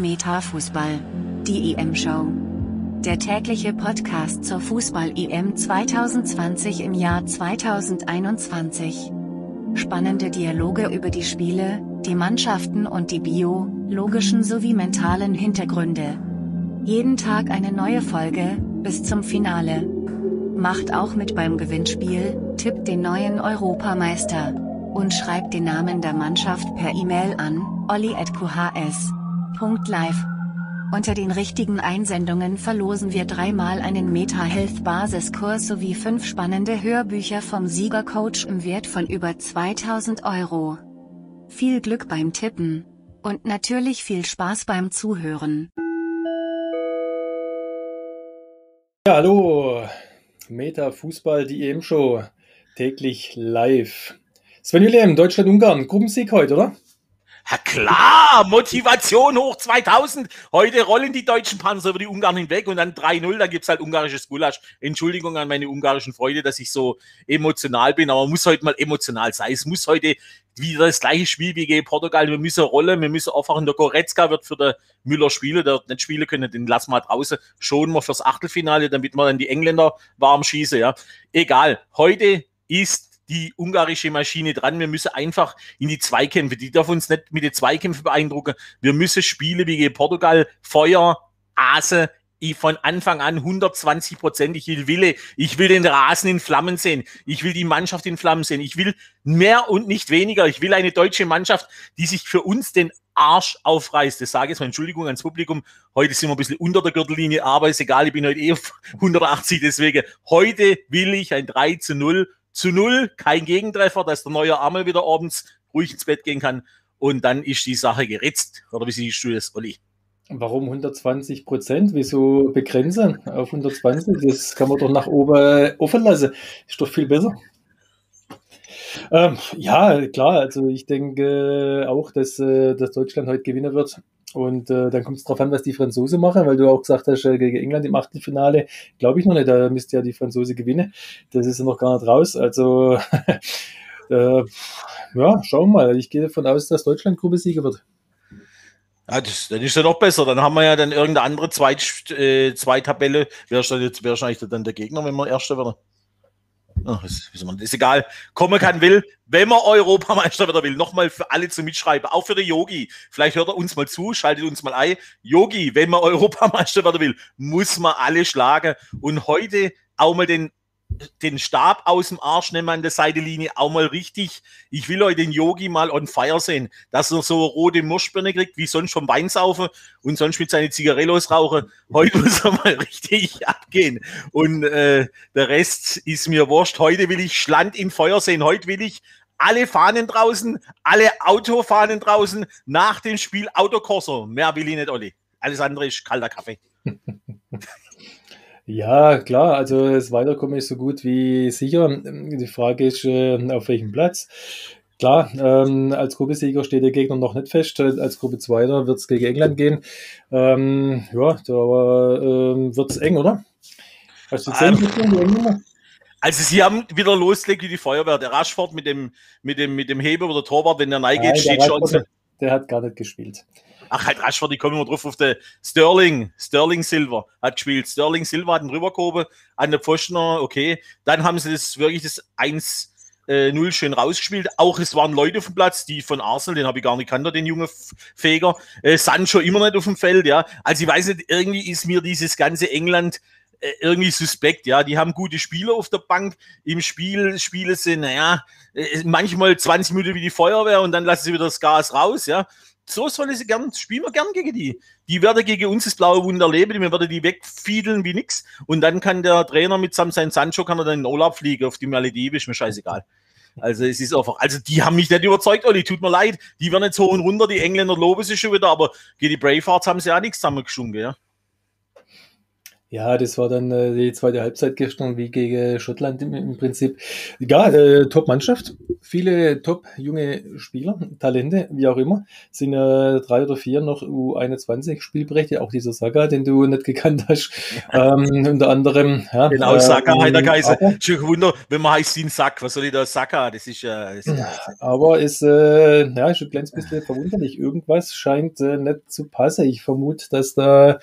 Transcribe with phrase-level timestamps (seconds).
[0.00, 0.98] Metafußball.
[1.46, 2.26] Die EM-Show.
[3.04, 9.12] Der tägliche Podcast zur Fußball-EM 2020 im Jahr 2021.
[9.74, 16.18] Spannende Dialoge über die Spiele, die Mannschaften und die biologischen sowie mentalen Hintergründe.
[16.84, 19.86] Jeden Tag eine neue Folge, bis zum Finale.
[20.56, 24.54] Macht auch mit beim Gewinnspiel, tippt den neuen Europameister.
[24.94, 29.12] Und schreibt den Namen der Mannschaft per E-Mail an, olli.qhs
[29.88, 30.24] Live.
[30.92, 37.42] Unter den richtigen Einsendungen verlosen wir dreimal einen Meta Health Basiskurs sowie fünf spannende Hörbücher
[37.42, 40.78] vom Siegercoach im Wert von über 2000 Euro.
[41.48, 42.86] Viel Glück beim Tippen.
[43.22, 45.70] Und natürlich viel Spaß beim Zuhören.
[49.06, 49.82] Ja, hallo.
[50.48, 52.22] Meta Fußball, die EM-Show.
[52.76, 54.18] Täglich live.
[54.62, 55.86] Sven Wilhelm, Deutschland-Ungarn.
[55.86, 56.76] Gruppensieg heute, oder?
[57.50, 60.28] Ja klar, Motivation hoch 2000.
[60.52, 63.80] Heute rollen die deutschen Panzer über die Ungarn hinweg und dann 3-0, da gibt's halt
[63.80, 64.60] ungarisches Gulasch.
[64.80, 68.76] Entschuldigung an meine ungarischen Freunde, dass ich so emotional bin, aber man muss heute mal
[68.78, 69.52] emotional sein.
[69.52, 70.14] Es muss heute
[70.54, 72.28] wieder das gleiche Spiel wie gegen Portugal.
[72.28, 73.66] Wir müssen rollen, wir müssen aufwachen.
[73.66, 77.36] Der Goretzka wird für den Müller spielen, der nicht spielen können, den lassen wir draußen.
[77.58, 80.94] Schonen wir fürs Achtelfinale, damit wir dann die Engländer warm schießen, ja.
[81.32, 81.80] Egal.
[81.96, 84.78] Heute ist die ungarische Maschine dran.
[84.80, 88.54] Wir müssen einfach in die Zweikämpfe, die darf uns nicht mit den Zweikämpfen beeindrucken.
[88.80, 91.16] Wir müssen Spiele wie gegen Portugal, Feuer,
[91.54, 94.56] Ase, ich von Anfang an 120 Prozent.
[94.56, 95.14] Ich will Wille.
[95.36, 97.04] Ich will den Rasen in Flammen sehen.
[97.26, 98.62] Ich will die Mannschaft in Flammen sehen.
[98.62, 100.46] Ich will mehr und nicht weniger.
[100.46, 104.22] Ich will eine deutsche Mannschaft, die sich für uns den Arsch aufreißt.
[104.22, 105.62] Das sage ich jetzt mal, Entschuldigung ans Publikum.
[105.94, 108.06] Heute sind wir ein bisschen unter der Gürtellinie, aber ist egal.
[108.06, 109.60] Ich bin heute eh auf 180.
[109.60, 114.58] Deswegen, heute will ich ein 3 zu 0 zu null, kein Gegentreffer, dass der neue
[114.58, 116.62] Arme wieder abends ruhig ins Bett gehen kann.
[116.98, 118.62] Und dann ist die Sache geritzt.
[118.72, 119.78] Oder wie siehst du das, Olli?
[120.28, 121.90] Warum 120 Prozent?
[121.94, 124.18] Wieso begrenzen auf 120?
[124.28, 126.32] Das kann man doch nach oben offen lassen.
[126.68, 127.34] Ist doch viel besser.
[129.10, 130.40] Ähm, ja, klar.
[130.40, 134.00] Also ich denke auch, dass, äh, dass Deutschland heute gewinnen wird.
[134.32, 137.08] Und äh, dann kommt es darauf an, was die Franzosen machen, weil du auch gesagt
[137.08, 138.66] hast, äh, gegen England im Achtelfinale,
[138.98, 140.94] glaube ich noch nicht, da müsste ja die Franzose gewinnen.
[141.32, 142.36] Das ist ja noch gar nicht raus.
[142.36, 142.94] Also
[144.10, 144.42] äh,
[145.14, 145.96] ja, schauen wir mal.
[145.96, 147.84] Ich gehe davon aus, dass Deutschland Gruppensieger wird.
[149.10, 150.24] Ja, das, dann ist ja noch besser.
[150.24, 153.26] Dann haben wir ja dann irgendeine andere Zweit, äh, Zweitabelle.
[153.48, 155.74] Wer ist dann der Gegner, wenn wir Erster werden?
[156.84, 158.06] Oh, ist, ist egal.
[158.34, 159.04] Kommen kann, will.
[159.26, 162.90] Wenn man Europameister wieder will, nochmal für alle zu mitschreiben, auch für den Yogi.
[163.10, 164.96] Vielleicht hört er uns mal zu, schaltet uns mal ein.
[165.22, 168.74] Yogi, wenn man Europameister werden will, muss man alle schlagen.
[169.00, 170.50] Und heute auch mal den
[171.22, 174.42] den Stab aus dem Arsch nehmen an der Seitenlinie auch mal richtig.
[174.70, 178.56] Ich will euch den Yogi mal on fire sehen, dass er so rote Muschbirne kriegt,
[178.56, 179.68] wie sonst vom Weinsaufen
[180.02, 181.70] und sonst mit seinen Zigarellos rauchen.
[181.92, 184.00] Heute muss er mal richtig abgehen.
[184.32, 186.78] Und äh, der Rest ist mir wurscht.
[186.78, 188.42] Heute will ich Schland in Feuer sehen.
[188.42, 189.02] Heute will ich
[189.38, 194.26] alle Fahnen draußen, alle Autofahnen draußen, nach dem Spiel Autokorso.
[194.26, 195.14] Mehr will ich nicht, Olli.
[195.40, 196.58] Alles andere ist kalter Kaffee.
[198.70, 201.88] Ja, klar, also das Weiterkommen ist so gut wie sicher.
[201.88, 204.28] Die Frage ist, äh, auf welchem Platz.
[205.00, 207.80] Klar, ähm, als Gruppesieger steht der Gegner noch nicht fest.
[207.80, 209.80] Als Gruppe Zweiter wird es gegen England gehen.
[210.30, 213.44] Ähm, ja, da ähm, wird es eng, oder?
[214.30, 215.64] Hast du ähm,
[216.20, 218.18] also sie haben wieder losgelegt wie die Feuerwehr.
[218.18, 221.64] Der Raschford mit dem, mit dem, mit dem Heber oder Torwart, wenn der reingeht, steht
[221.64, 221.82] schon.
[222.40, 223.44] Der hat gar nicht gespielt.
[223.90, 227.88] Ach, halt Rashford, ich komme immer drauf auf der Sterling, Sterling Silver hat gespielt.
[227.88, 230.82] Sterling Silver hat einen rübergehoben an der Pfostener, okay.
[231.04, 232.90] Dann haben sie das wirklich das 1
[233.30, 234.48] 0 äh, schön rausgespielt.
[234.56, 237.08] Auch es waren Leute auf dem Platz, die von Arsenal, den habe ich gar nicht
[237.08, 237.68] kannt, den jungen
[238.16, 238.56] Feger.
[238.82, 240.44] Äh, Sancho immer nicht auf dem Feld, ja.
[240.64, 243.20] Also ich weiß nicht, irgendwie ist mir dieses ganze England
[243.60, 244.82] äh, irgendwie suspekt, ja.
[244.82, 246.36] Die haben gute Spieler auf der Bank.
[246.64, 251.24] Im Spiel, Spiele sind, naja, äh, manchmal 20 Minuten wie die Feuerwehr und dann lassen
[251.24, 252.48] sie wieder das Gas raus, ja
[252.90, 254.80] so soll sie gern, spielen wir gern gegen die.
[255.08, 258.44] Die werden gegen uns das blaue Wunder leben, wir werden die wegfiedeln wie nix.
[258.66, 261.78] Und dann kann der Trainer mit seinem Sancho kann er dann in Urlaub fliegen auf
[261.78, 263.04] die Malediven, ist mir scheißegal.
[263.58, 266.38] Also es ist einfach, also die haben mich nicht überzeugt, Olli, tut mir leid.
[266.60, 269.36] Die werden jetzt hoch und runter, die Engländer loben sich schon wieder, aber gegen die
[269.36, 271.16] Bravehearts haben sie auch nichts zusammengeschunken, ja.
[272.92, 276.98] Ja, das war dann äh, die zweite Halbzeit gestern wie gegen Schottland im, im Prinzip.
[277.38, 282.24] Ja, äh, Top-Mannschaft, viele top junge Spieler, Talente, wie auch immer.
[282.50, 287.26] Sind äh, drei oder vier noch U21 Spielberechtigte, auch dieser Saga, den du nicht gekannt
[287.28, 287.50] hast.
[287.92, 289.26] Ähm, unter anderem.
[289.32, 290.76] Ja, genau, äh, Saga, ähm, heiter Geise.
[291.00, 293.50] Schon Wunder, wenn man heißt ein Sack, was soll ich da Saga?
[293.50, 294.14] Das ist ja.
[294.14, 294.48] Das ist ja
[294.78, 297.58] aber ist, äh, ja, ist ein kleines bisschen verwunderlich.
[297.58, 299.64] Irgendwas scheint äh, nicht zu passen.
[299.66, 300.98] Ich vermute, dass da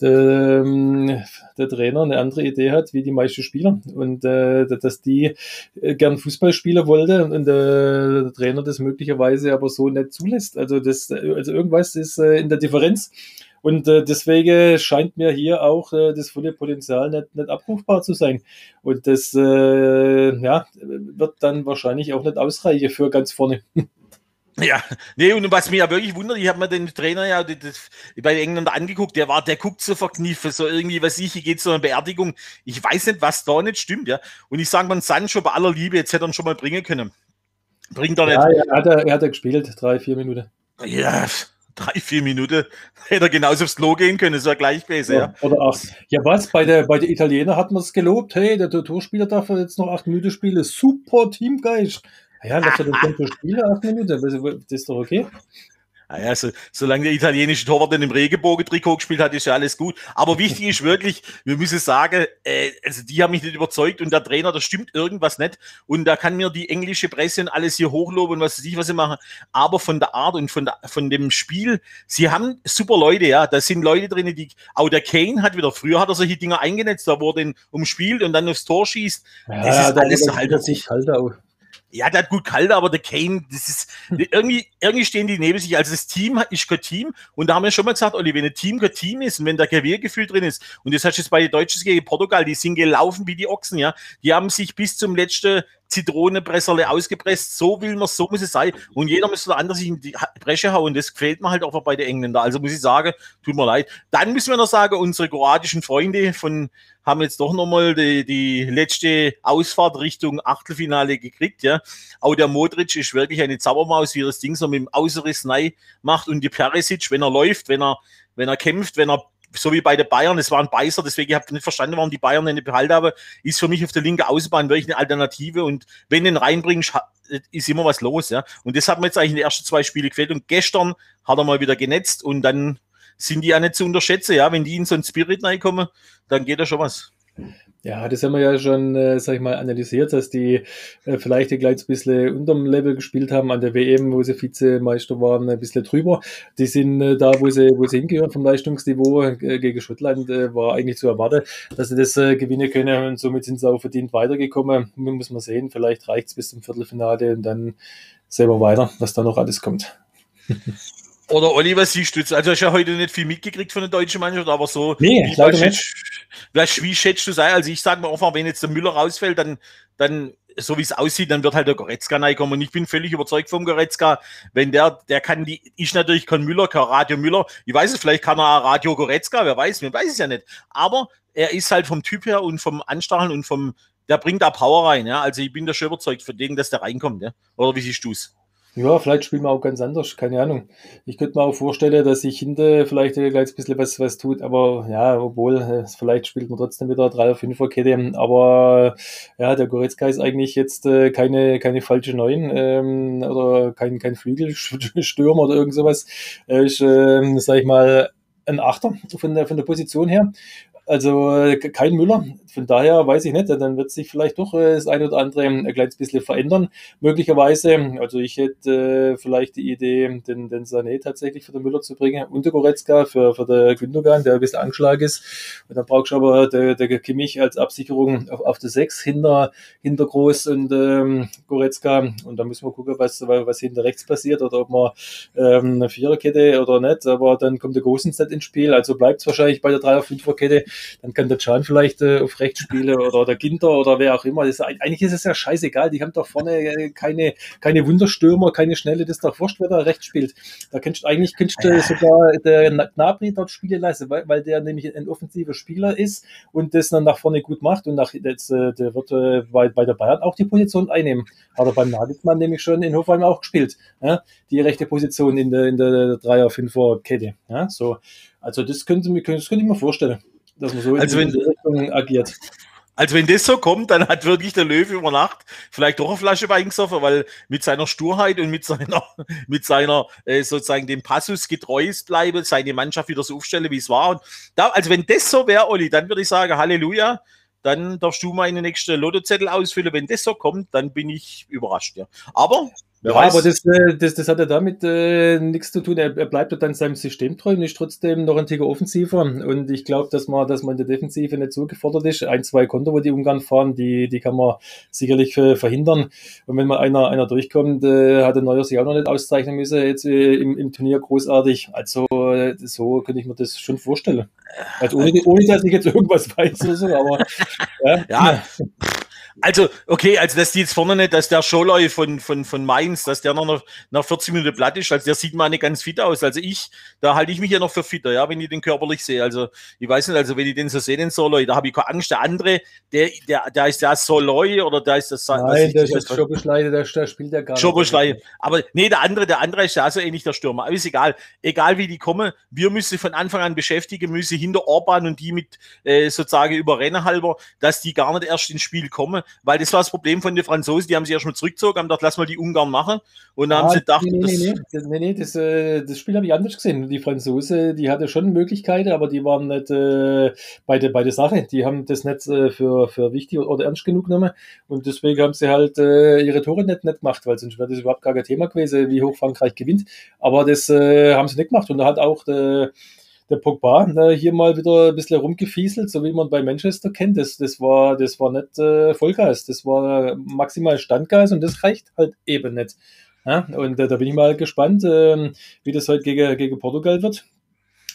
[0.00, 1.22] ähm,
[1.58, 5.34] der Trainer eine andere Idee hat wie die meisten Spieler und äh, dass die
[5.80, 10.58] äh, gern Fußball spielen wollte und äh, der Trainer das möglicherweise aber so nicht zulässt.
[10.58, 13.10] Also das, also irgendwas ist äh, in der Differenz.
[13.62, 18.14] Und äh, deswegen scheint mir hier auch äh, das volle Potenzial nicht, nicht abrufbar zu
[18.14, 18.42] sein.
[18.82, 23.62] Und das äh, ja, wird dann wahrscheinlich auch nicht ausreichen für ganz vorne.
[24.58, 24.82] Ja,
[25.16, 27.90] nee, und was mich ja wirklich wundert, ich habe mir den Trainer ja das, das,
[28.22, 31.42] bei den Engländern angeguckt, der war, der guckt so verkniffen, so irgendwie, was ich, hier
[31.42, 32.34] geht so eine Beerdigung.
[32.64, 34.18] Ich weiß nicht, was da nicht stimmt, ja.
[34.48, 36.82] Und ich sage mal, Sancho bei aller Liebe, jetzt hätte er ihn schon mal bringen
[36.82, 37.12] können.
[37.92, 38.34] Bringt er nicht.
[38.36, 40.50] Ja, er hat er, er hat er gespielt, drei, vier Minuten.
[40.84, 41.26] Ja,
[41.74, 42.64] drei, vier Minuten
[43.08, 45.14] hätte er genauso aufs Klo gehen können, das war gleich besser.
[45.14, 45.34] Ja, ja.
[45.40, 45.94] Oder acht.
[46.08, 46.48] Ja, was?
[46.48, 48.34] Bei der, bei der Italiener hat man es gelobt.
[48.34, 50.62] Hey, der Torspieler darf jetzt noch acht Minuten spielen.
[50.64, 52.02] Super Teamgeist.
[52.42, 54.20] Ja, lass er den Tempo spielen, acht Minuten.
[54.20, 55.26] Das ist doch okay.
[56.10, 59.94] Naja, so, solange der italienische Torwart in dem Regenbogen-Trikot gespielt hat, ist ja alles gut.
[60.16, 64.12] Aber wichtig ist wirklich, wir müssen sagen, äh, also die haben mich nicht überzeugt und
[64.12, 65.60] der Trainer, da stimmt irgendwas nicht.
[65.86, 68.76] Und da kann mir die englische Presse und alles hier hochloben und was weiß ich,
[68.76, 69.18] was sie machen.
[69.52, 73.46] Aber von der Art und von, der, von dem Spiel, sie haben super Leute, ja.
[73.46, 76.60] Da sind Leute drin, die, auch der Kane hat wieder, früher hat er solche Dinger
[76.60, 79.24] eingenetzt, da wo er den umspielt und dann aufs Tor schießt.
[79.46, 81.30] Ja, das ist alles halt sich halt auch.
[81.92, 85.58] Ja, der hat gut kalt, aber der Kane, das ist irgendwie, irgendwie stehen die neben
[85.58, 85.76] sich.
[85.76, 87.12] Also das Team ist kein Team.
[87.34, 89.46] Und da haben wir schon mal gesagt, Olli, wenn ein Team kein Team ist und
[89.46, 92.44] wenn da Klaviergefühl drin ist, und das hast du jetzt bei den Deutschen gegen Portugal,
[92.44, 93.94] die sind gelaufen wie die Ochsen, ja.
[94.22, 97.58] Die haben sich bis zum letzten Zitronenpresserle ausgepresst.
[97.58, 98.72] So will man, so muss es sein.
[98.94, 100.94] Und jeder müsste der andere sich in die Bresche hauen.
[100.94, 102.42] Das gefällt mir halt auch bei den Engländern.
[102.44, 103.88] Also muss ich sagen, tut mir leid.
[104.10, 106.70] Dann müssen wir noch sagen, unsere kroatischen Freunde von,
[107.04, 111.80] haben jetzt doch nochmal die, die letzte Ausfahrt Richtung Achtelfinale gekriegt, ja.
[112.20, 115.70] Auch der Modric ist wirklich eine Zaubermaus, wie das Ding so mit dem Außeriss neu
[116.02, 117.98] macht und die Perisic, wenn er läuft, wenn er,
[118.36, 121.34] wenn er kämpft, wenn er so wie bei den Bayern, es war ein Beißer, deswegen
[121.34, 123.12] habe ich nicht verstanden, warum die Bayern den behalten haben,
[123.42, 126.92] ist für mich auf der linken Außenbahn wirklich eine Alternative und wenn den reinbringst,
[127.50, 128.44] ist immer was los, ja.
[128.64, 130.94] Und das hat mir jetzt eigentlich in den ersten zwei Spielen gefällt und gestern
[131.24, 132.78] hat er mal wieder genetzt und dann
[133.16, 134.50] sind die ja nicht zu unterschätzen, ja.
[134.50, 135.86] Wenn die in so einen Spirit reinkommen,
[136.28, 137.12] dann geht da schon was.
[137.82, 140.64] Ja, das haben wir ja schon, äh, sag ich mal, analysiert, dass die
[141.06, 145.48] äh, vielleicht ein bisschen unterm Level gespielt haben an der WM, wo sie Vizemeister waren,
[145.48, 146.20] ein bisschen drüber.
[146.58, 150.54] Die sind äh, da, wo sie, wo sie hingehören vom Leistungsniveau äh, gegen Schottland, äh,
[150.54, 151.40] war eigentlich zu erwarten,
[151.74, 154.92] dass sie das äh, gewinnen können und somit sind sie auch verdient weitergekommen.
[154.96, 157.74] Muss man sehen, vielleicht reicht's bis zum Viertelfinale und dann
[158.28, 159.98] selber weiter, was da noch alles kommt.
[161.30, 163.88] Oder Oliver, siehst du jetzt, also hast du ja heute nicht viel mitgekriegt von der
[163.88, 165.94] deutschen Mannschaft, aber so, nee, wie, was schätzt,
[166.52, 167.54] was, wie schätzt du es ein?
[167.54, 169.58] Also ich sage mir einfach, wenn jetzt der Müller rausfällt, dann,
[169.96, 172.54] dann so wie es aussieht, dann wird halt der Goretzka reinkommen.
[172.54, 174.20] Und ich bin völlig überzeugt vom Goretzka,
[174.52, 177.46] wenn der, der kann die, ist natürlich kein Müller, kein Radio Müller.
[177.64, 180.44] Ich weiß es, vielleicht kann er Radio Goretzka, wer weiß, man weiß es ja nicht.
[180.70, 183.74] Aber er ist halt vom Typ her und vom Anstacheln und vom,
[184.08, 185.20] der bringt da Power rein, ja.
[185.20, 187.30] Also ich bin da schon überzeugt von dem, dass der reinkommt, ja.
[187.56, 188.34] Oder wie siehst du es?
[188.76, 190.68] Ja, vielleicht spielen wir auch ganz anders, keine Ahnung.
[191.04, 194.42] Ich könnte mir auch vorstellen, dass sich hinter vielleicht ein kleines bisschen was, was tut,
[194.42, 198.94] aber ja, obwohl, äh, vielleicht spielt man trotzdem wieder 3er, 5er Kette, aber
[199.38, 204.14] ja, der Goretzka ist eigentlich jetzt äh, keine, keine falsche Neun ähm, oder kein, kein
[204.14, 206.06] Flügelstürmer oder irgend sowas.
[206.46, 208.10] Er ist, ähm, sag ich mal,
[208.46, 210.32] ein Achter von der, von der Position her.
[210.90, 212.24] Also äh, kein Müller.
[212.52, 215.42] Von daher weiß ich nicht, dann wird sich vielleicht doch äh, das eine oder andere
[215.42, 216.68] ein kleines bisschen verändern,
[216.98, 217.96] möglicherweise.
[218.00, 221.94] Also ich hätte äh, vielleicht die Idee, den, den Sané tatsächlich für den Müller zu
[221.94, 225.62] bringen und der Goretzka für, für den Gündogan, der ein bisschen angeschlagen ist.
[225.68, 229.52] Und dann brauchst du aber der, der Kimmich als Absicherung auf, auf der 6 hinter,
[229.82, 232.12] hinter Groß und ähm, Goretzka.
[232.24, 234.90] Und da müssen wir gucken, was, was hinter rechts passiert oder ob man
[235.36, 237.06] ähm, eine Viererkette oder nicht.
[237.06, 238.74] Aber dann kommt der Gosens nicht ins Spiel.
[238.74, 240.64] Also bleibt es wahrscheinlich bei der Dreier-Fünfer-Kette
[241.02, 244.24] dann kann der Can vielleicht äh, auf rechts spielen oder der Ginter oder wer auch
[244.24, 244.44] immer.
[244.46, 245.90] Das, eigentlich ist es ja scheißegal.
[245.90, 249.04] Die haben doch vorne äh, keine, keine Wunderstürmer, keine Schnelle.
[249.04, 250.34] Das ist doch wurscht, wer da rechts spielt.
[250.70, 254.60] Da kannst du eigentlich kannst du sogar der Gnabry dort spielen lassen, weil, weil der
[254.60, 258.50] nämlich ein offensiver Spieler ist und das dann nach vorne gut macht und nach, jetzt,
[258.50, 261.24] äh, der wird äh, bei, bei der Bayern auch die Position einnehmen.
[261.56, 263.76] Hat er beim Nagelsmann nämlich schon in Hofheim auch gespielt.
[264.00, 264.22] Ja?
[264.50, 267.34] Die rechte Position in der, in der Dreier-Fünfer-Kette.
[267.48, 267.68] Ja?
[267.68, 267.98] So.
[268.40, 270.20] Also das könnte, das könnte ich mir vorstellen
[270.60, 272.36] dass man so also in die Richtung agiert.
[272.96, 275.38] Also wenn das so kommt, dann hat wirklich der Löwe über Nacht
[275.70, 279.02] vielleicht doch eine Flasche Wein gesoffen, weil mit seiner Sturheit und mit seiner,
[279.48, 283.88] mit seiner äh, sozusagen dem Passus getreuest bleibe, seine Mannschaft wieder so aufstelle, wie es
[283.88, 284.10] war.
[284.10, 284.20] Und
[284.54, 287.22] da, also wenn das so wäre, Olli, dann würde ich sagen, Halleluja,
[287.62, 289.94] dann darfst du meine nächste Lottozettel ausfüllen.
[289.94, 291.96] Wenn das so kommt, dann bin ich überrascht.
[291.96, 292.06] Ja.
[292.34, 292.70] Aber
[293.02, 295.96] ja, aber das, äh, das, das hat ja damit äh, nichts zu tun.
[295.96, 299.22] Er, er bleibt ja dann seinem System treu und ist trotzdem noch ein Ticker offensiver.
[299.22, 302.24] Und ich glaube, dass man, dass man in der Defensive nicht so gefordert ist.
[302.24, 304.56] Ein, zwei Konto, wo die Ungarn fahren, die, die kann man
[304.90, 306.10] sicherlich äh, verhindern.
[306.46, 309.56] Und wenn mal einer, einer durchkommt, äh, hat der Neuer sich auch noch nicht auszeichnen
[309.56, 311.70] müssen, jetzt äh, im, im Turnier großartig.
[311.72, 314.28] Also äh, so könnte ich mir das schon vorstellen.
[314.78, 317.24] Also ohne, ohne dass ich jetzt irgendwas weiß oder so, aber
[317.82, 318.04] ja.
[318.10, 318.42] ja.
[319.42, 323.04] Also, okay, also dass die jetzt vorne nicht, dass der Scholloy von, von, von Mainz,
[323.04, 326.00] dass der noch nach 40 Minuten platt ist, also der sieht mal nicht ganz fit
[326.00, 326.22] aus.
[326.22, 326.70] Also ich,
[327.00, 329.22] da halte ich mich ja noch für fitter, ja, wenn ich den körperlich sehe.
[329.22, 331.74] Also ich weiß nicht, also wenn ich den so sehe, den Soloy, da habe ich
[331.74, 332.10] keine Angst.
[332.10, 332.60] Der andere,
[332.92, 335.26] der, der, der ist der Soloy oder der ist das.
[335.28, 337.60] Nein, der ist Schoboschlei, der, der spielt ja gar nicht.
[337.60, 338.20] Schoboschlei.
[338.38, 340.64] Aber nee, der andere, der andere ist ja so ähnlich der Stürmer.
[340.64, 341.16] Aber ist egal.
[341.42, 345.32] Egal wie die kommen, wir müssen von Anfang an beschäftigen, müssen hinter Orban und die
[345.32, 349.72] mit äh, sozusagen überrennen halber, dass die gar nicht erst ins Spiel kommen weil das
[349.72, 352.18] war das Problem von den Franzosen, die haben sich ja schon zurückgezogen, haben gedacht, lass
[352.18, 353.00] mal die Ungarn machen.
[353.34, 356.16] Und dann ah, haben sie gedacht, nee, nee, nee, nee, nee das, äh, das Spiel
[356.16, 356.88] habe ich anders gesehen.
[356.88, 360.32] Die Franzosen, die hatte schon Möglichkeiten, aber die waren nicht äh,
[360.66, 361.46] bei, der, bei der Sache.
[361.50, 364.30] Die haben das nicht äh, für, für wichtig oder ernst genug genommen.
[364.68, 367.78] Und deswegen haben sie halt äh, ihre Tore nicht, nicht gemacht, weil sonst wäre das
[367.78, 369.84] überhaupt gar kein Thema gewesen, wie hoch Frankreich gewinnt.
[370.18, 371.70] Aber das äh, haben sie nicht gemacht.
[371.70, 372.72] Und da hat auch der
[373.30, 377.16] der Pogba ne, hier mal wieder ein bisschen rumgefieselt, so wie man bei Manchester kennt.
[377.16, 381.92] Das, das, war, das war nicht äh, Vollgas, das war maximal Standgas und das reicht
[381.96, 382.76] halt eben nicht.
[383.24, 385.30] Ja, und äh, da bin ich mal gespannt, äh,
[385.62, 387.24] wie das heute gegen, gegen Portugal wird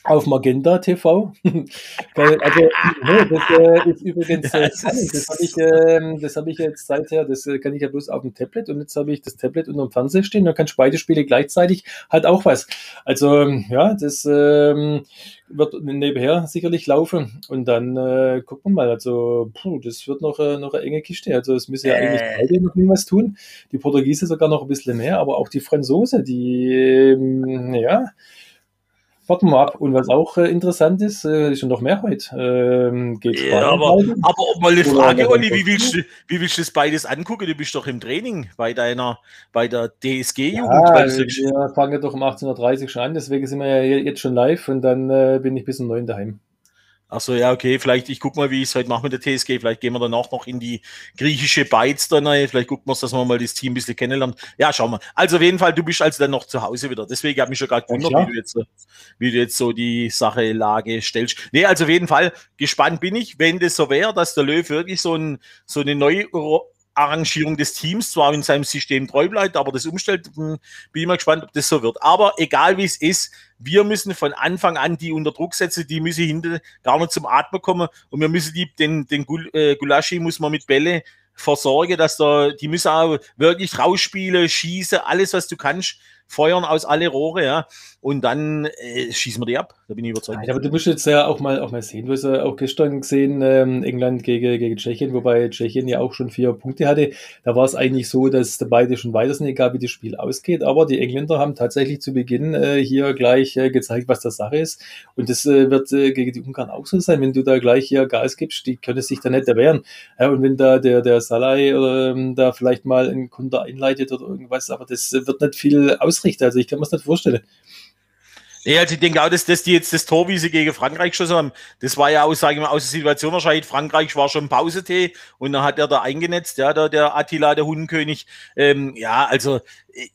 [0.06, 1.34] auf Magenta TV.
[1.44, 2.62] also,
[3.04, 4.98] nee, das äh, ist übrigens äh, das, habe
[5.40, 8.34] ich, äh, das hab ich jetzt seither, das äh, kann ich ja bloß auf dem
[8.34, 10.98] Tablet und jetzt habe ich das Tablet unter dem Fernseher stehen, da kann ich beide
[10.98, 12.68] Spiele gleichzeitig, hat auch was.
[13.04, 15.06] Also ähm, ja, das ähm,
[15.48, 20.38] wird nebenher sicherlich laufen und dann äh, gucken wir mal, also puh, das wird noch,
[20.38, 23.38] noch eine enge Kiste, also es müssen ja eigentlich beide noch was tun,
[23.72, 28.06] die Portugiese sogar noch ein bisschen mehr, aber auch die Franzose, die, ähm, ja,
[29.28, 29.76] warten wir ab.
[29.80, 32.36] Und was auch äh, interessant ist, äh, ist schon noch mehr heute.
[32.38, 36.62] Ähm, geht ja, aber, aber mal eine Frage, Olli, wie willst, du, wie willst du
[36.62, 37.48] das beides angucken?
[37.48, 39.20] Du bist doch im Training bei deiner,
[39.52, 40.72] bei der DSG-Jugend.
[40.72, 44.34] Ja, wir fangen doch um 18.30 Uhr schon an, deswegen sind wir ja jetzt schon
[44.34, 46.40] live und dann äh, bin ich bis um 9 daheim.
[47.08, 49.60] Achso, ja, okay, vielleicht, ich guck mal, wie ich es heute mache mit der TSG.
[49.60, 50.82] Vielleicht gehen wir danach noch in die
[51.18, 52.48] griechische Beiz da rein.
[52.48, 54.36] Vielleicht gucken wir dass wir mal das Team ein bisschen kennenlernen.
[54.58, 55.00] Ja, schauen wir.
[55.14, 57.06] Also auf jeden Fall, du bist also dann noch zu Hause wieder.
[57.06, 58.58] Deswegen habe ich mich schon gerade gewundert, ja, wie, du jetzt,
[59.20, 61.38] wie du jetzt so die Sache, Lage stellst.
[61.52, 64.68] Nee, also auf jeden Fall, gespannt bin ich, wenn das so wäre, dass der Löw
[64.70, 66.26] wirklich so, ein, so eine neue
[66.96, 70.58] Arrangierung des Teams zwar in seinem System treu bleibt, aber das umstellt, hm,
[70.92, 72.02] bin ich mal gespannt, ob das so wird.
[72.02, 76.02] Aber egal wie es ist, wir müssen von Anfang an die unter Druck setzen, die
[76.02, 80.20] müssen hinter gar nicht zum Atmen kommen und wir müssen die, den, den äh, Gulaschi
[80.20, 81.04] muss man mit Bälle
[81.36, 86.86] versorgen, dass da, die müssen auch wirklich rausspielen, schießen, alles was du kannst, feuern aus
[86.86, 87.68] alle Rohre, ja.
[88.02, 89.74] Und dann äh, schießen wir die ab.
[89.88, 90.40] Da bin ich überzeugt.
[90.46, 92.56] Ja, aber du musst jetzt ja auch mal, auch mal sehen, du hast ja auch
[92.56, 97.12] gestern gesehen, ähm, England gegen, gegen Tschechien, wobei Tschechien ja auch schon vier Punkte hatte.
[97.44, 100.64] Da war es eigentlich so, dass beide schon weiter sind, egal wie das Spiel ausgeht.
[100.64, 104.58] Aber die Engländer haben tatsächlich zu Beginn äh, hier gleich äh, gezeigt, was das Sache
[104.58, 104.84] ist.
[105.16, 107.22] Und das äh, wird äh, gegen die Ungarn auch so sein.
[107.22, 109.82] Wenn du da gleich hier Gas gibst, die können sich da nicht erwehren.
[110.20, 114.28] Ja, und wenn da der, der Salai äh, da vielleicht mal einen Konter einleitet oder
[114.28, 116.44] irgendwas, aber das wird nicht viel ausrichten.
[116.44, 117.42] Also ich kann mir das nicht vorstellen.
[118.68, 121.12] Ja, also ich denke auch, dass, dass die jetzt das Tor, wie sie gegen Frankreich
[121.12, 124.50] geschossen haben, das war ja aus, sagen wir, aus der Situation wahrscheinlich, Frankreich war schon
[124.50, 128.26] Pausetee und dann hat er da eingenetzt, ja, der, der Attila, der Hundenkönig.
[128.56, 129.60] Ähm, ja, also,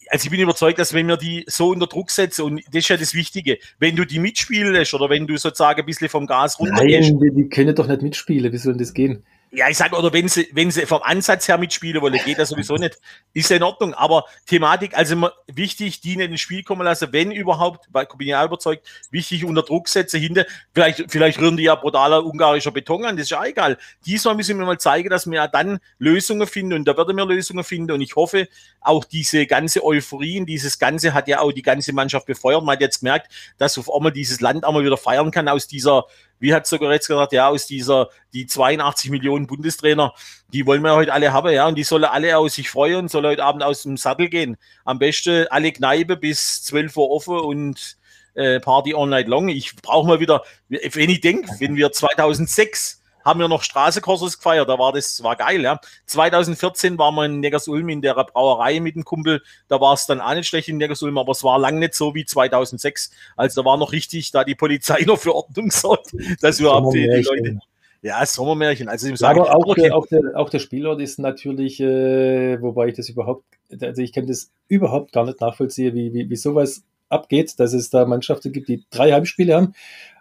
[0.08, 2.88] also ich bin überzeugt, dass wenn wir die so unter Druck setzen, und das ist
[2.88, 6.26] ja das Wichtige, wenn du die mitspielen lässt oder wenn du sozusagen ein bisschen vom
[6.26, 7.12] Gas runtergehst.
[7.12, 9.22] Nein, die, die können doch nicht mitspielen, wie soll denn das gehen?
[9.52, 12.50] Ja, ich sage, oder wenn sie, wenn sie vom Ansatz her mitspielen wollen, geht das
[12.50, 13.00] sowieso nicht.
[13.32, 13.94] Ist ja in Ordnung.
[13.94, 18.44] Aber Thematik, also wichtig, die nicht ins Spiel kommen lassen, wenn überhaupt, weil bin auch
[18.44, 20.46] überzeugt, wichtig unter Druck setzen hinter.
[20.72, 23.76] Vielleicht, vielleicht rühren die ja brutaler ungarischer Beton an, das ist ja egal.
[24.06, 27.26] Diesmal müssen wir mal zeigen, dass wir ja dann Lösungen finden und da werden wir
[27.26, 27.90] Lösungen finden.
[27.90, 28.46] Und ich hoffe,
[28.80, 32.62] auch diese ganze Euphorie, dieses Ganze hat ja auch die ganze Mannschaft befeuert.
[32.62, 36.04] Man hat jetzt gemerkt, dass auf einmal dieses Land einmal wieder feiern kann aus dieser
[36.40, 40.14] wie hat sogar jetzt gesagt, ja, aus dieser, die 82 Millionen Bundestrainer,
[40.52, 43.26] die wollen wir heute alle haben, ja, und die sollen alle aus sich freuen, sollen
[43.26, 44.56] heute Abend aus dem Sattel gehen.
[44.84, 47.98] Am besten alle Kneipe bis 12 Uhr offen und
[48.34, 49.48] äh, Party all night long.
[49.48, 54.68] Ich brauche mal wieder, wenn ich denke, wenn wir 2006 haben wir noch Straßekurses gefeiert,
[54.68, 55.80] da war das, war geil, ja.
[56.06, 60.20] 2014 waren wir in Neckarsulm in der Brauerei mit dem Kumpel, da war es dann
[60.20, 63.66] auch nicht schlecht in Neckarsulm, aber es war lang nicht so wie 2006, also da
[63.66, 67.58] war noch richtig, da die Polizei noch für Ordnung sorgt, dass überhaupt die, die Leute,
[68.02, 68.88] ja, Sommermärchen.
[68.88, 69.82] Also ich sage, aber auch, okay.
[69.82, 73.44] der, auch, der, auch der Spielort ist natürlich, äh, wobei ich das überhaupt,
[73.80, 77.90] also ich kann das überhaupt gar nicht nachvollziehen, wie, wie, wie sowas abgeht, dass es
[77.90, 79.74] da Mannschaften gibt, die drei Heimspiele haben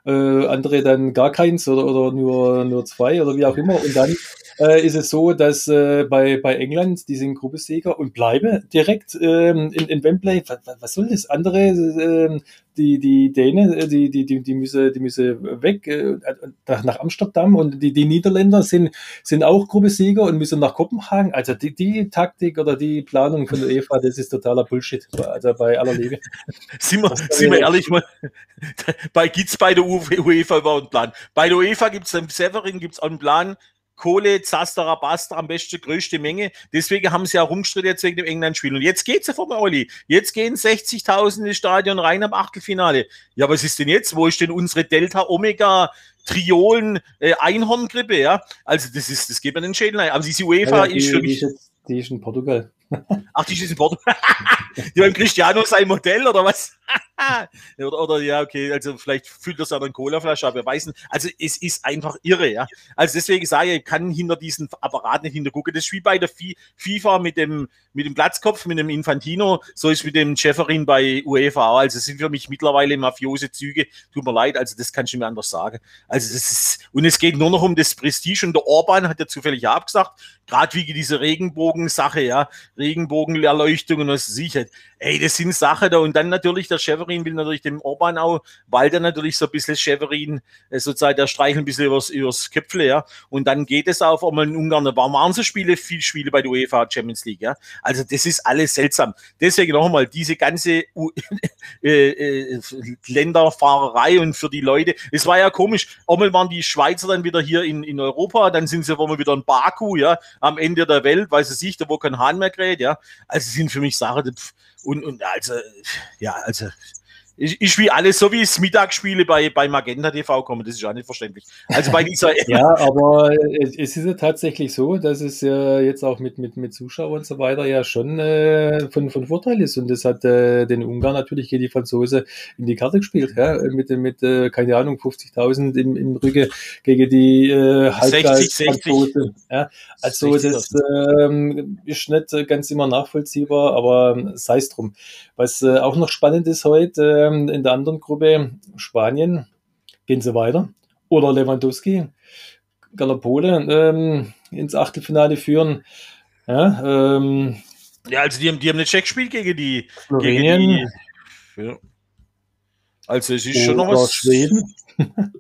[0.06, 3.76] äh, andere dann gar keins oder, oder nur, nur zwei oder wie auch immer.
[3.76, 4.16] Und dann
[4.60, 9.18] äh, ist es so, dass äh, bei, bei England, die sind Gruppensieger und bleiben direkt
[9.20, 10.44] ähm, in, in Wembley.
[10.48, 11.30] Was, was soll das?
[11.30, 12.40] Andere, äh,
[12.78, 16.18] die, die Dänen, äh, die, die, die, die, müssen, die müssen weg äh,
[16.66, 21.34] nach Amsterdam und die, die Niederländer sind, sind auch Gruppensieger und müssen nach Kopenhagen.
[21.34, 25.08] Also die, die Taktik oder die Planung von der EFA, das ist totaler Bullshit.
[25.26, 26.20] Also bei aller Liebe.
[26.80, 28.04] sind wir, sind wir ehrlich mal,
[29.14, 31.14] bei gibt's bei der UEFA überhaupt einen Plan?
[31.34, 33.58] Bei der UEFA gibt es im Severin gibt's auch einen Plan,
[34.00, 36.52] Kohle, Zaster, Rabaster, am besten größte Menge.
[36.74, 38.74] Deswegen haben sie ja rumgestritten jetzt wegen dem England-Spiel.
[38.74, 39.92] Und jetzt geht's ja vor mir, Olli.
[40.08, 43.08] Jetzt gehen 60.000 ins Stadion rein am Achtelfinale.
[43.36, 44.16] Ja, was ist denn jetzt?
[44.16, 45.92] Wo ist denn unsere Delta Omega
[46.26, 48.42] Triolen äh, Einhorngrippe, ja?
[48.64, 50.12] Also das ist, das geht mir den Schädel ein.
[50.12, 51.40] Aber diese UEFA ja, die, ist für mich.
[51.40, 52.72] Die ist, die ist in Portugal.
[53.34, 54.16] Ach, die ist in Portugal.
[54.96, 56.78] die beim Cristiano sein Modell oder was?
[57.78, 61.00] oder, oder, ja, okay, also vielleicht füllt das an Colaflasche, aber wir weiß nicht.
[61.10, 62.68] Also es ist einfach irre, ja.
[62.96, 65.74] Also deswegen sage ich, ich kann hinter diesen Apparat nicht hintergucken.
[65.74, 66.30] Das ist wie bei der
[66.76, 71.24] FIFA mit dem, mit dem Platzkopf, mit dem Infantino, so ist mit dem Schäferin bei
[71.26, 71.80] UEFA.
[71.80, 73.88] Also es sind für mich mittlerweile mafiose Züge.
[74.14, 75.80] Tut mir leid, also das kann ich mir anders sagen.
[76.08, 79.20] Also das ist, und es geht nur noch um das Prestige und der Orban hat
[79.20, 84.66] ja zufällig abgesagt, gerade wie diese Regenbogen-Sache, ja, Regenbogenerleuchtung und was sicher.
[84.98, 88.42] Ey, das sind Sachen da und dann natürlich der Schäferin will natürlich dem Orban auch,
[88.68, 92.50] weil der natürlich so ein bisschen Schäferin äh, sozusagen der streichelt ein bisschen übers, übers
[92.52, 93.06] Köpfle, ja.
[93.30, 96.42] Und dann geht es auch einmal in Ungarn, da waren so Spiele, viel Spiele bei
[96.42, 97.56] der UEFA Champions League, ja.
[97.82, 99.14] Also das ist alles seltsam.
[99.40, 100.84] Deswegen noch einmal, diese ganze
[101.84, 102.62] äh, äh,
[103.08, 107.42] Länderfahrerei und für die Leute, es war ja komisch, einmal waren die Schweizer dann wieder
[107.42, 111.04] hier in, in Europa, dann sind sie einmal wieder in Baku, ja, am Ende der
[111.04, 113.00] Welt, weiß es sich, da wo kein Hahn mehr kräht, ja.
[113.28, 114.36] Also sind für mich Sachen,
[114.84, 115.54] und, und also,
[116.20, 116.70] ja, also
[117.40, 120.64] ich, ich spiele alles so, wie es Mittagsspiele bei, bei Magenta TV kommen.
[120.66, 121.46] Das ist auch nicht verständlich.
[121.68, 122.32] Also bei dieser.
[122.48, 123.32] ja, aber
[123.62, 127.26] es ist ja tatsächlich so, dass es ja jetzt auch mit, mit, mit Zuschauern und
[127.26, 129.78] so weiter ja schon äh, von, von Vorteil ist.
[129.78, 132.26] Und das hat äh, den Ungarn natürlich gegen die Franzose
[132.58, 133.34] in die Karte gespielt.
[133.38, 133.58] Ja?
[133.62, 136.50] Mit, mit äh, keine Ahnung, 50.000 im, im Rücken
[136.84, 139.16] gegen die äh, 60, 60.
[139.50, 139.70] Ja?
[140.02, 140.52] Also 60.
[140.52, 140.70] das
[141.22, 144.94] ähm, ist nicht ganz immer nachvollziehbar, aber sei es drum.
[145.38, 149.48] Was äh, auch noch spannend ist heute, ähm, in der anderen Gruppe Spanien,
[150.06, 150.70] gehen sie weiter.
[151.10, 152.08] Oder Lewandowski,
[152.96, 155.84] Galapole ähm, ins Achtelfinale führen.
[156.48, 157.58] Ja, ähm,
[158.08, 159.88] ja, also die haben, die haben nicht gespielt gegen die.
[160.08, 160.62] Slowenien.
[160.62, 160.92] Gegen
[161.56, 161.78] die, ja.
[163.08, 164.14] Also es ist schon noch was.
[164.14, 164.76] Schweden.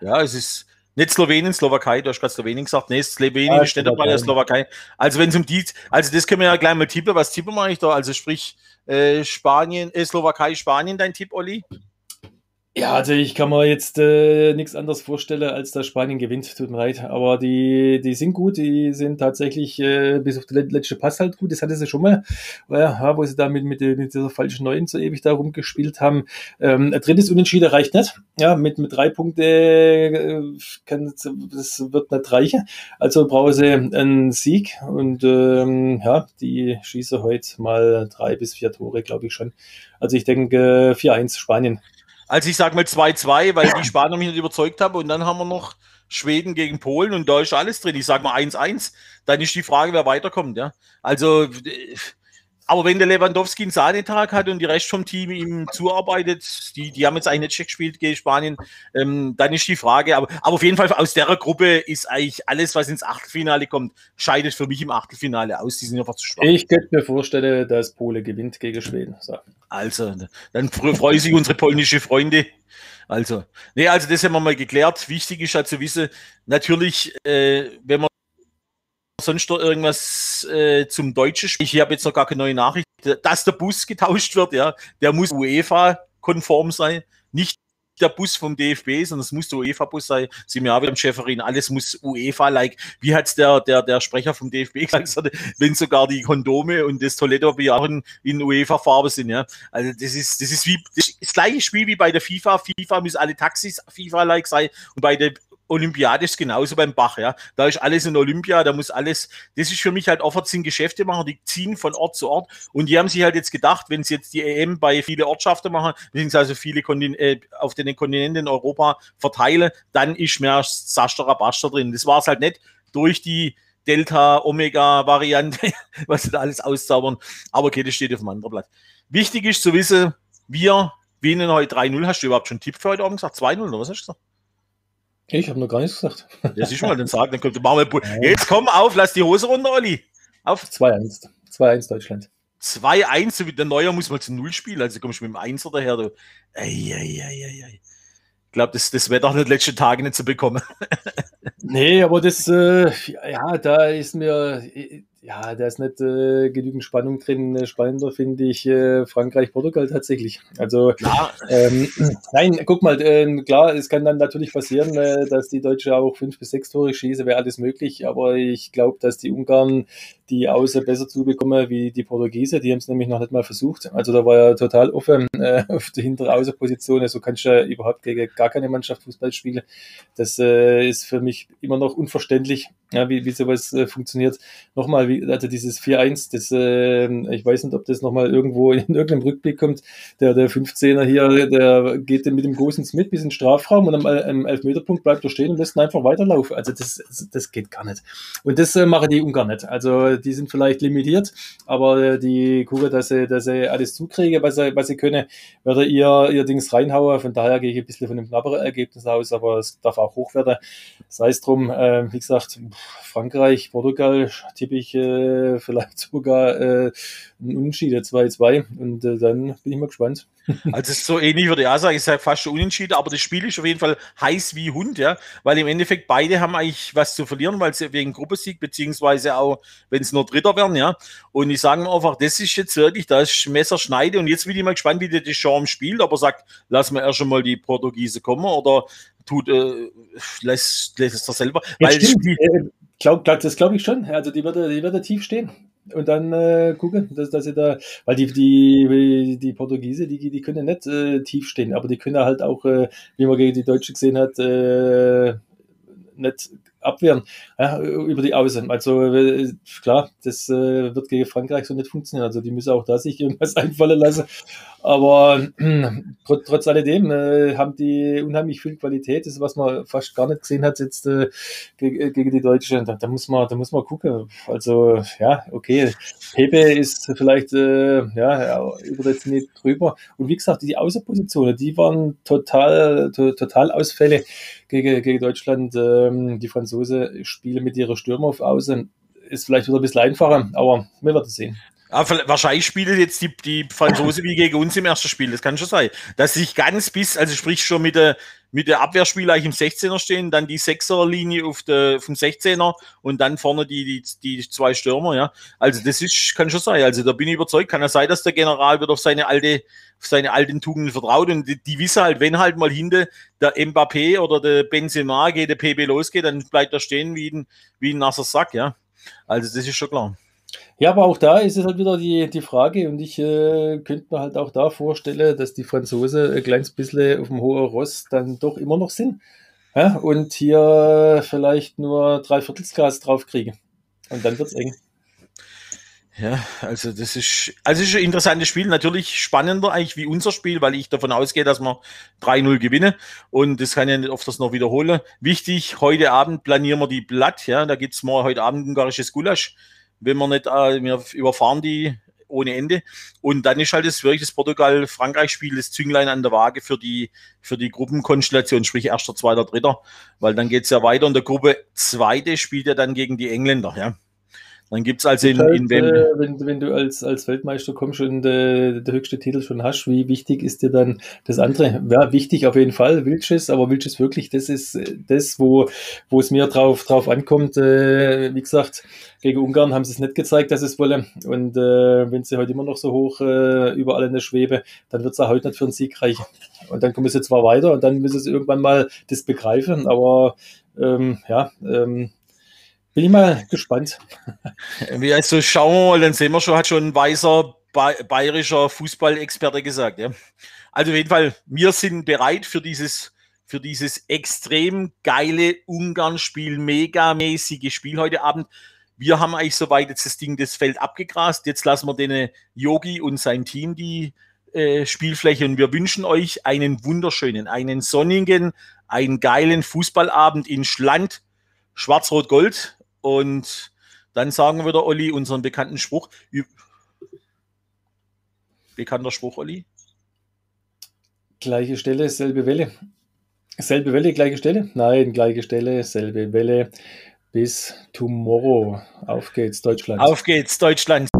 [0.00, 2.90] ja, es ist nicht Slowenien, Slowakei, du hast gerade Slowenien gesagt.
[2.90, 4.66] Nee, Slowenien ja, steht dabei der Slowakei.
[4.96, 7.14] Also wenn es um die, also das können wir ja gleich mal tippen.
[7.14, 7.90] Was tippen wir eigentlich da?
[7.90, 11.64] Also sprich, äh, Spanien, äh, Slowakei, Spanien, dein Tipp, Olli?
[12.76, 16.56] Ja, also ich kann mir jetzt äh, nichts anderes vorstellen, als dass Spanien gewinnt.
[16.56, 17.04] Tut mir leid.
[17.04, 21.36] Aber die, die sind gut, die sind tatsächlich äh, bis auf den letzten Pass halt
[21.36, 21.52] gut.
[21.52, 22.24] Das hatte sie schon mal,
[22.68, 26.24] ja, wo sie da mit, mit, mit dieser falschen Neuen so ewig da rumgespielt haben.
[26.58, 28.20] Ähm, ein drittes Unentschieden reicht nicht.
[28.40, 30.42] Ja, mit, mit drei Punkten äh,
[30.84, 31.12] kann,
[31.52, 32.66] das wird nicht reichen.
[32.98, 34.72] Also brauchen sie einen Sieg.
[34.84, 39.52] Und ähm, ja, die schießen heute mal drei bis vier Tore, glaube ich schon.
[40.00, 41.80] Also ich denke 4-1 Spanien.
[42.28, 44.94] Also ich sage mal 2-2, weil die Spanier mich nicht überzeugt haben.
[44.94, 45.74] Und dann haben wir noch
[46.08, 47.96] Schweden gegen Polen und da ist alles drin.
[47.96, 48.92] Ich sage mal 1-1.
[49.24, 50.56] Dann ist die Frage, wer weiterkommt.
[50.56, 50.72] Ja?
[51.02, 51.48] Also
[52.66, 56.44] aber wenn der Lewandowski einen Sahnetag hat und die Rest vom Team ihm zuarbeitet,
[56.76, 58.56] die, die haben jetzt eigentlich nicht gespielt gegen Spanien,
[58.94, 62.48] ähm, dann ist die Frage, aber, aber auf jeden Fall aus der Gruppe ist eigentlich
[62.48, 65.78] alles, was ins Achtelfinale kommt, scheidet für mich im Achtelfinale aus.
[65.78, 66.44] Die sind einfach zu schwach.
[66.44, 69.16] Ich könnte mir vorstellen, dass Pole gewinnt gegen Schweden.
[69.20, 69.38] So.
[69.68, 70.14] Also,
[70.52, 72.46] dann freuen sich unsere polnische Freunde.
[73.08, 75.08] Also, nee, also das haben wir mal geklärt.
[75.08, 76.08] Wichtig ist halt zu wissen,
[76.46, 78.08] natürlich, äh, wenn man
[79.20, 81.50] sonst noch irgendwas äh, zum Deutschen.
[81.58, 82.86] Ich habe jetzt noch gar keine neue Nachricht,
[83.22, 87.56] dass der Bus getauscht wird, ja, der muss UEFA-konform sein, nicht
[88.00, 90.26] der Bus vom DFB, sondern es muss der UEFA-Bus sein.
[90.46, 92.76] Sie mir auch wieder im Schäferin, alles muss UEFA-like.
[93.00, 97.16] Wie hat's der, der, der Sprecher vom DFB gesagt, wenn sogar die Kondome und das
[97.16, 99.46] Toilettenpapier auch in, in UEFA-Farbe sind, ja.
[99.70, 102.58] Also das ist, das ist wie das, ist das gleiche Spiel wie bei der FIFA.
[102.58, 105.34] FIFA müssen alle Taxis FIFA-like sein und bei der
[105.68, 107.34] Olympiade ist genauso beim Bach, ja.
[107.56, 110.62] Da ist alles in Olympia, da muss alles, das ist für mich halt oft sind
[110.62, 113.86] Geschäfte machen, die ziehen von Ort zu Ort und die haben sich halt jetzt gedacht,
[113.88, 117.94] wenn sie jetzt die EM bei viele Ortschaften machen, beziehungsweise viele Kontin äh, auf den
[117.96, 121.92] Kontinenten in Europa verteilen, dann ist mehr Saster Rabaster drin.
[121.92, 122.60] Das war es halt nicht
[122.92, 125.72] durch die Delta, Omega-Variante,
[126.06, 127.16] was sie da alles auszaubern.
[127.52, 128.68] Aber okay, das steht auf dem anderen Blatt.
[129.08, 130.14] Wichtig ist zu wissen,
[130.48, 132.06] wir gewinnen heute 3-0.
[132.06, 133.36] Hast du überhaupt schon einen Tipp für heute Abend gesagt?
[133.36, 134.20] 2-0 oder was hast du gesagt?
[135.26, 136.26] Ich habe noch gar nichts gesagt.
[136.54, 139.22] Ja, siehst du mal, dann sag, dann kommt, machen wir, jetzt komm auf, lass die
[139.22, 140.04] Hose runter, Olli.
[140.42, 140.64] Auf.
[140.64, 141.26] 2-1.
[141.50, 142.30] 2-1 Deutschland.
[142.60, 145.36] 2-1, so wie der Neuer muss mal zu Null spielen, also kommst du mit dem
[145.36, 146.12] Einser daher, du.
[146.54, 147.80] Ei, ei, ei, ei, ei.
[148.46, 150.62] Ich glaube, das, das Wetter in den letzten Tagen nicht zu bekommen.
[151.62, 152.90] nee, aber das, äh,
[153.30, 154.62] ja, da ist mir,
[155.26, 157.66] ja, da ist nicht äh, genügend Spannung drin.
[157.66, 160.40] Spannender finde ich äh, Frankreich-Portugal tatsächlich.
[160.58, 160.92] Also,
[161.48, 161.88] ähm,
[162.32, 166.14] nein, guck mal, äh, klar, es kann dann natürlich passieren, äh, dass die Deutsche auch
[166.14, 168.06] fünf bis sechs Tore schießen, wäre alles möglich.
[168.06, 169.86] Aber ich glaube, dass die Ungarn
[170.30, 172.60] die Außer besser zubekommen wie die Portugiese.
[172.60, 173.92] Die haben es nämlich noch nicht mal versucht.
[173.92, 177.02] Also da war ja total offen äh, auf der hinteren Außerposition.
[177.02, 179.62] Also kannst du ja überhaupt gegen gar keine Mannschaft Fußball spielen.
[180.16, 184.38] Das äh, ist für mich immer noch unverständlich, ja, wie, wie sowas funktioniert.
[184.74, 188.94] Nochmal, wie, also dieses 4-1, das, äh, ich weiß nicht, ob das nochmal irgendwo in
[188.94, 189.82] irgendeinem Rückblick kommt.
[190.20, 193.94] Der, der 15er hier, der geht mit dem großen mit bis in den Strafraum und
[193.94, 196.56] am, am Elfmeterpunkt bleibt er stehen und lässt ihn einfach weiterlaufen.
[196.56, 198.02] Also das, das geht gar nicht.
[198.42, 199.64] Und das äh, machen die Ungarn nicht.
[199.64, 201.32] Also die sind vielleicht limitiert,
[201.66, 205.26] aber die gucken, dass sie, dass sie alles zukriegen, was sie, was sie können,
[205.64, 207.20] werde ihr, ihr Dings reinhauen.
[207.20, 210.16] Von daher gehe ich ein bisschen von dem knapperen Ergebnis aus, aber es darf auch
[210.16, 210.56] hoch werden.
[211.08, 212.58] Sei es drum, äh, wie gesagt,
[213.02, 216.92] Frankreich, Portugal tippe ich äh, vielleicht sogar äh,
[217.40, 220.26] ein Unentschieden 2-2 und äh, dann bin ich mal gespannt.
[220.72, 223.20] Also ist so ähnlich, würde ich auch sagen, ist ja fast schon unentschieden, aber das
[223.20, 226.94] Spiel ist auf jeden Fall heiß wie Hund, ja, weil im Endeffekt beide haben eigentlich
[226.94, 230.96] was zu verlieren, weil sie wegen Gruppensieg, beziehungsweise auch, wenn es nur Dritter werden, ja.
[231.32, 234.56] Und ich sage mir einfach, das ist jetzt wirklich, da ist Messerschneide und jetzt bin
[234.56, 238.20] ich mal gespannt, wie der Deschamps spielt, aber sagt, lass mal erst einmal die Portugiese
[238.20, 238.84] kommen oder
[239.24, 239.90] tut, äh,
[240.42, 241.62] lässt, lässt es doch selber.
[241.78, 244.04] Ja, weil Spiel, äh, glaub, glaub, das glaube ich schon.
[244.04, 245.50] Also die wird, die wird tief stehen
[245.92, 250.40] und dann äh, gucken, dass, dass sie da, weil die, die, die Portugiese, die, die
[250.40, 253.64] können nicht äh, tief stehen, aber die können halt auch, äh, wie man gegen die
[253.64, 255.34] Deutsche gesehen hat, äh,
[256.16, 256.50] nicht
[256.84, 257.22] abwehren
[257.58, 258.70] ja, über die Außen.
[258.70, 262.26] Also äh, klar, das äh, wird gegen Frankreich so nicht funktionieren.
[262.26, 264.24] Also die müssen auch da sich irgendwas einfallen lassen.
[264.84, 265.90] Aber äh,
[266.26, 269.26] trotz, alledem äh, haben die unheimlich viel Qualität.
[269.26, 271.30] Das was man fast gar nicht gesehen hat jetzt äh,
[271.78, 272.84] gegen, gegen die Deutschen.
[272.84, 274.28] Da, da, muss man, da muss man gucken.
[274.46, 275.92] Also ja, okay.
[276.34, 279.96] Pepe ist vielleicht äh, ja über das nicht drüber.
[280.18, 284.24] Und wie gesagt, die Außenpositionen, die waren total, to, total Ausfälle
[284.68, 285.74] gegen, gegen Deutschland.
[285.76, 288.90] Ähm, die Franzose spielen mit ihrer Stürmer auf Außen.
[289.28, 291.56] Ist vielleicht wieder ein bisschen einfacher, aber wir werden sehen.
[291.94, 295.30] Aber wahrscheinlich spielen jetzt die, die Franzose wie gegen uns im ersten Spiel.
[295.30, 295.90] Das kann schon sein.
[296.16, 298.16] Dass sich ganz bis, also sprich schon mit der,
[298.50, 303.38] mit der Abwehrspieler im 16er stehen, dann die 6er-Linie auf der, vom 16er und dann
[303.38, 305.32] vorne die, die, die zwei Stürmer, ja.
[305.60, 306.82] Also das ist, kann schon sein.
[306.82, 307.70] Also da bin ich überzeugt.
[307.70, 309.62] Kann ja sein, dass der General wird auf seine alte,
[310.00, 313.06] auf seine alten Tugenden vertraut und die, die wissen halt, wenn halt mal hinter
[313.40, 317.46] der Mbappé oder der Benzema geht, der PB losgeht, dann bleibt er stehen wie ein,
[317.78, 318.74] wie ein nasser Sack, ja.
[319.28, 320.16] Also das ist schon klar.
[320.78, 324.06] Ja, aber auch da ist es halt wieder die, die Frage und ich äh, könnte
[324.10, 328.06] mir halt auch da vorstellen, dass die Franzosen ein kleines bisschen auf dem hohen Ross
[328.10, 329.20] dann doch immer noch sind
[329.74, 333.56] ja, und hier vielleicht nur drei Viertelsgas draufkriegen.
[334.10, 334.74] Und dann wird es eng.
[336.16, 340.60] Ja, also das ist, also ist ein interessantes Spiel, natürlich spannender eigentlich wie unser Spiel,
[340.60, 341.80] weil ich davon ausgehe, dass wir
[342.22, 342.94] 3-0 gewinnen
[343.30, 345.00] und das kann ich nicht oft das noch wiederholen.
[345.20, 349.56] Wichtig, heute Abend planieren wir die Blatt, ja, da gibt's mal heute Abend ungarisches Gulasch
[350.00, 351.96] wenn wir nicht, äh, wir überfahren die
[352.28, 352.82] ohne Ende.
[353.20, 357.10] Und dann ist halt das wirklich das Portugal-Frankreich-Spiel, das Zünglein an der Waage für die,
[357.40, 359.80] für die Gruppenkonstellation, sprich erster, zweiter, dritter,
[360.20, 363.30] weil dann geht es ja weiter und der Gruppe zweite spielt ja dann gegen die
[363.30, 363.96] Engländer, ja.
[364.74, 368.00] Dann gibt es also in, halt, in äh, wenn, wenn du als, als Weltmeister kommst
[368.00, 371.80] und äh, der höchste Titel schon hast, wie wichtig ist dir dann das andere?
[371.88, 375.68] Ja, wichtig auf jeden Fall, Wilches, aber Wilches wirklich, das ist äh, das, wo,
[376.10, 377.56] wo es mir drauf, drauf ankommt.
[377.56, 378.82] Äh, wie gesagt,
[379.22, 381.06] gegen Ungarn haben sie es nicht gezeigt, dass es wollen.
[381.24, 385.04] Und äh, wenn sie heute immer noch so hoch äh, überall in der Schwebe, dann
[385.04, 386.24] wird es auch heute nicht für einen Sieg reichen.
[386.68, 390.34] Und dann kommen sie zwar weiter und dann müssen sie irgendwann mal das begreifen, aber
[390.76, 392.10] ähm, ja, ähm,
[392.94, 393.98] bin ich mal gespannt.
[394.90, 397.54] Wie also schauen wir, dann sehen wir schon, hat schon ein weißer
[398.08, 399.98] bayerischer Fußballexperte gesagt.
[399.98, 400.10] Ja.
[400.70, 403.12] Also auf jeden Fall, wir sind bereit für dieses,
[403.46, 408.46] für dieses extrem geile Ungarn-Spiel, megamäßige Spiel heute Abend.
[408.96, 411.46] Wir haben eigentlich soweit jetzt das Ding, das Feld abgegrast.
[411.46, 414.14] Jetzt lassen wir den Yogi und sein Team die
[414.52, 418.52] äh, Spielfläche und wir wünschen euch einen wunderschönen, einen sonnigen,
[418.86, 421.22] einen geilen Fußballabend in Schland,
[421.74, 423.70] Schwarz-Rot-Gold und
[424.14, 426.08] dann sagen wir der Olli unseren bekannten Spruch.
[428.76, 429.66] Bekannter Spruch, Olli?
[431.38, 432.70] Gleiche Stelle, selbe Welle.
[433.58, 434.70] Selbe Welle, gleiche Stelle?
[434.74, 436.70] Nein, gleiche Stelle, selbe Welle.
[437.30, 438.80] Bis tomorrow.
[439.06, 440.00] Auf geht's, Deutschland.
[440.00, 441.10] Auf geht's, Deutschland.